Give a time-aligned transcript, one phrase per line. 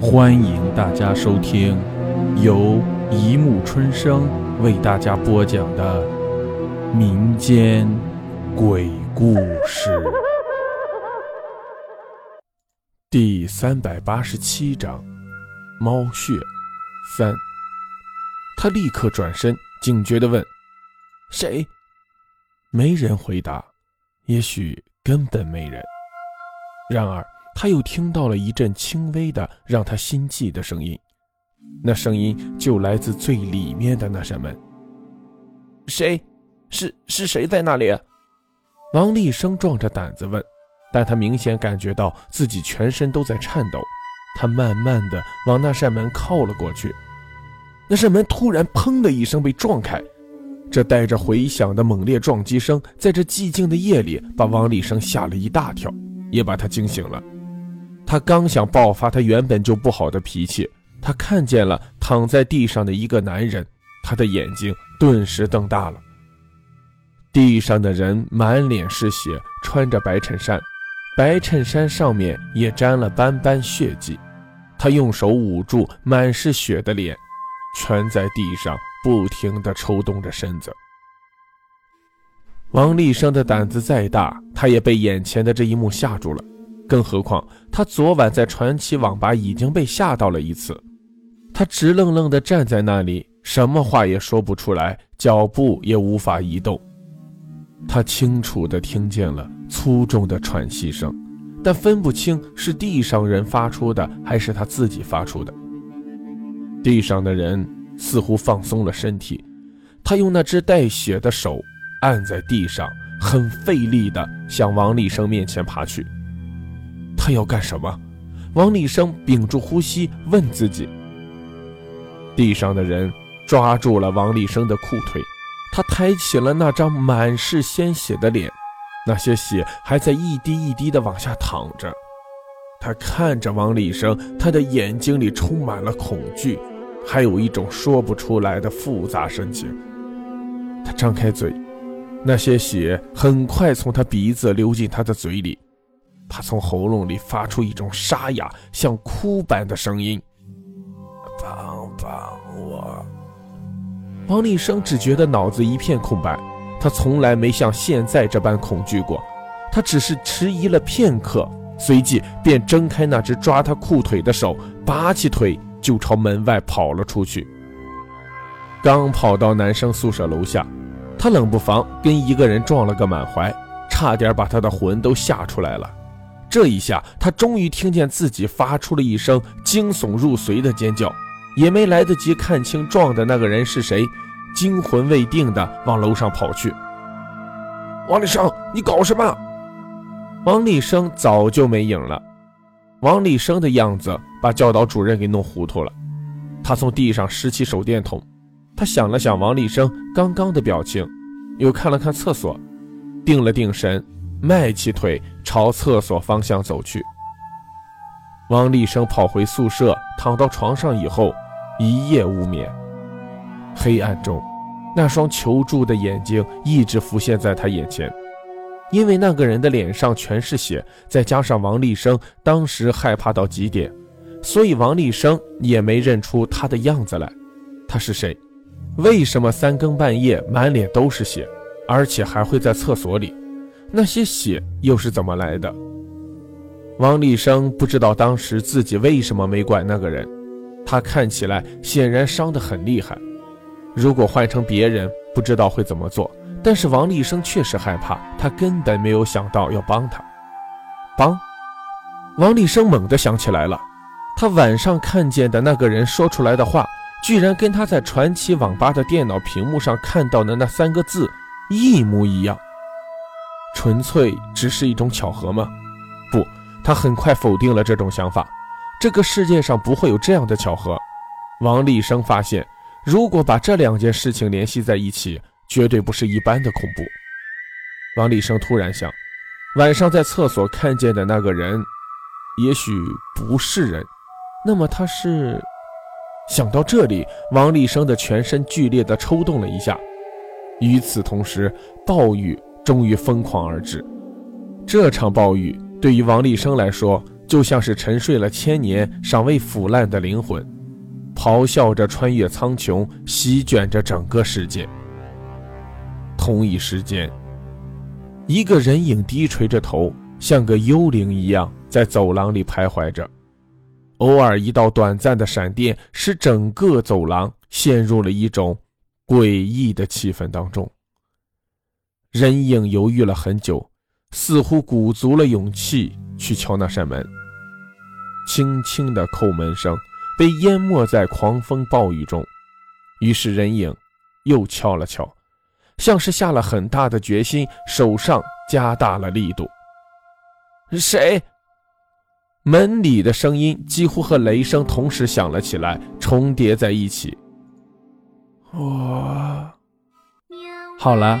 [0.00, 1.76] 欢迎大家收听
[2.40, 4.28] 由一木春生
[4.62, 6.06] 为大家播讲的
[6.94, 7.84] 民间
[8.54, 9.34] 鬼故
[9.66, 10.00] 事
[13.10, 15.04] 第三百八十七章：
[15.80, 16.32] 猫血
[17.16, 17.34] 三。
[18.56, 20.44] 他立刻转身，警觉地问
[21.32, 21.66] ：“谁？”
[22.70, 23.64] 没人回答，
[24.26, 25.82] 也许根本没人。
[26.88, 27.26] 然而。
[27.60, 30.96] 他又听到了一阵轻微的、让他心悸的声音，
[31.82, 34.56] 那声音就来自最里面的那扇门。
[35.88, 36.22] 谁？
[36.70, 37.92] 是是谁在那里？
[38.94, 40.40] 王立生壮着胆子问，
[40.92, 43.80] 但他明显感觉到自己全身都在颤抖。
[44.36, 46.94] 他慢慢的往那扇门靠了过去，
[47.90, 50.00] 那扇门突然“砰”的一声被撞开，
[50.70, 55.92] 这带着回响的猛烈撞击声，在这寂静的夜里，把王立生吓了一大跳，
[56.30, 57.20] 也把他惊醒了。
[58.10, 60.66] 他刚想爆发他原本就不好的脾气，
[60.98, 63.64] 他看见了躺在地上的一个男人，
[64.02, 66.00] 他的眼睛顿时瞪大了。
[67.34, 70.58] 地上的人满脸是血，穿着白衬衫，
[71.18, 74.18] 白衬衫上面也沾了斑斑血迹。
[74.78, 77.14] 他用手捂住满是血的脸，
[77.76, 80.72] 蜷在地上，不停地抽动着身子。
[82.70, 86.42] 王立生的胆子再大，他也被眼前的这一幕吓住了。
[86.88, 90.76] 更何况，他昨晚在传奇网吧已经被吓到了一次。
[91.52, 96.80] 他直愣愣地站在那里，什么话也说不出来，脚步也无法移动。
[97.86, 101.14] 他清楚地听见了粗重的喘息声，
[101.62, 105.52] 但分不清是地上人发出的，还是他自己发出的。
[106.82, 109.44] 地上的人似乎放松了身体，
[110.02, 111.60] 他用那只带血的手
[112.02, 112.88] 按在地上，
[113.20, 116.06] 很费力地向王立生面前爬去。
[117.28, 118.00] 他要干什么？
[118.54, 120.88] 王立生屏住呼吸问自己。
[122.34, 123.12] 地上的人
[123.46, 125.20] 抓住了王立生的裤腿，
[125.70, 128.50] 他抬起了那张满是鲜血的脸，
[129.06, 131.92] 那些血还在一滴一滴的往下淌着。
[132.80, 136.58] 他看着王立生，他的眼睛里充满了恐惧，
[137.06, 139.68] 还有一种说不出来的复杂神情。
[140.82, 141.52] 他张开嘴，
[142.24, 145.58] 那些血很快从他鼻子流进他的嘴里。
[146.28, 150.20] 他从喉咙里发出一种沙哑、像哭般的声音
[151.42, 153.04] ：“帮帮我！”
[154.28, 156.38] 王立生只觉得脑子一片空白，
[156.78, 159.22] 他从来没像现在这般恐惧过。
[159.72, 167.46] 他只是迟疑了片刻，随即便挣开那只抓他裤腿的手，拔起腿就朝门外跑了出去。
[168.82, 170.66] 刚跑到男生宿舍楼下，
[171.18, 173.54] 他冷不防跟一个人撞了个满怀，
[173.90, 175.90] 差点把他的魂都吓出来了。
[176.50, 181.12] 这一下，他终于听见自己发出了一声惊悚入髓的尖叫，
[181.56, 184.04] 也没来得及看清撞的那个人是谁，
[184.54, 186.72] 惊魂未定的往楼上跑去。
[188.08, 189.36] 王立生，你搞什么？
[190.46, 192.22] 王立生早就没影了。
[193.00, 195.92] 王立生的样子把教导主任给弄糊涂了。
[196.64, 198.22] 他从地上拾起手电筒，
[198.74, 201.06] 他想了想王立生刚刚的表情，
[201.58, 202.58] 又看了看厕所，
[203.24, 204.02] 定了定神。
[204.40, 207.02] 迈起腿朝厕所方向走去。
[208.50, 211.34] 王立生跑回宿舍，躺到床上以后，
[211.78, 212.70] 一夜无眠。
[213.74, 214.42] 黑暗中，
[214.96, 218.12] 那双求助的眼睛一直浮现在他眼前。
[218.90, 223.92] 因为那个人的脸上全是血，再加上王立生当时害怕到极点，
[224.42, 227.30] 所以王立生也没认出他的样子来。
[227.86, 228.34] 他是谁？
[228.96, 231.46] 为什么三更半夜满脸都是血，
[231.86, 233.34] 而且还会在厕所里？
[233.90, 235.74] 那些血又是怎么来的？
[236.98, 240.28] 王立生不知道当时自己为什么没管那个人，
[240.84, 243.16] 他看起来显然伤得很厉害。
[243.94, 246.30] 如果换成别人，不知道会怎么做。
[246.62, 250.22] 但是王立生确实害怕，他根本没有想到要帮他。
[251.16, 251.38] 帮？
[252.36, 253.80] 王立生猛地想起来了，
[254.36, 256.86] 他晚上看见的那个人说出来的话，
[257.24, 261.30] 居然跟他在传奇网吧的电脑屏幕上看到的那三个字
[261.70, 262.58] 一模一样。
[263.74, 265.68] 纯粹只是一种巧合吗？
[266.32, 266.44] 不，
[266.82, 268.48] 他很快否定了这种想法。
[269.00, 270.98] 这个世界上不会有这样的巧合。
[271.60, 272.66] 王立生发现，
[273.04, 277.02] 如果把这两件事情联系在一起，绝对不是一般的恐怖。
[278.16, 279.12] 王立生突然想，
[279.76, 281.80] 晚上在厕所看见的那个人，
[282.64, 282.90] 也许
[283.36, 284.04] 不是人。
[284.66, 285.62] 那么他是？
[286.48, 289.96] 想到这里，王立生的全身剧烈地抽动了一下。
[290.80, 291.72] 与此同时，
[292.06, 292.58] 暴雨。
[292.88, 294.02] 终于疯狂而至。
[294.86, 300.66] 这场暴雨对于王立生来说，就像是沉睡了千年尚未腐烂的灵魂，
[301.36, 304.88] 咆哮着穿越苍穹，席卷着整个世界。
[306.38, 307.30] 同一时间，
[308.46, 313.28] 一个人影低垂着头，像个幽灵一样在走廊里徘徊着。
[314.16, 318.74] 偶尔一道短暂的闪电，使整个走廊陷入了一种
[319.26, 320.90] 诡异的气氛当中。
[322.30, 323.90] 人影犹豫了很久，
[324.32, 327.26] 似乎鼓足了勇气去敲那扇门。
[328.46, 329.96] 轻轻的叩门声
[330.38, 332.44] 被淹没在狂风暴雨中，
[333.20, 333.94] 于是人影
[334.44, 335.26] 又敲了敲，
[335.96, 339.66] 像是下了很大的决心，手上加大了力度。
[340.92, 341.42] 谁？
[342.62, 347.36] 门里的声音几乎和雷声同时响了起来，重叠在一起。
[348.72, 349.70] 我。
[350.98, 351.40] 好了，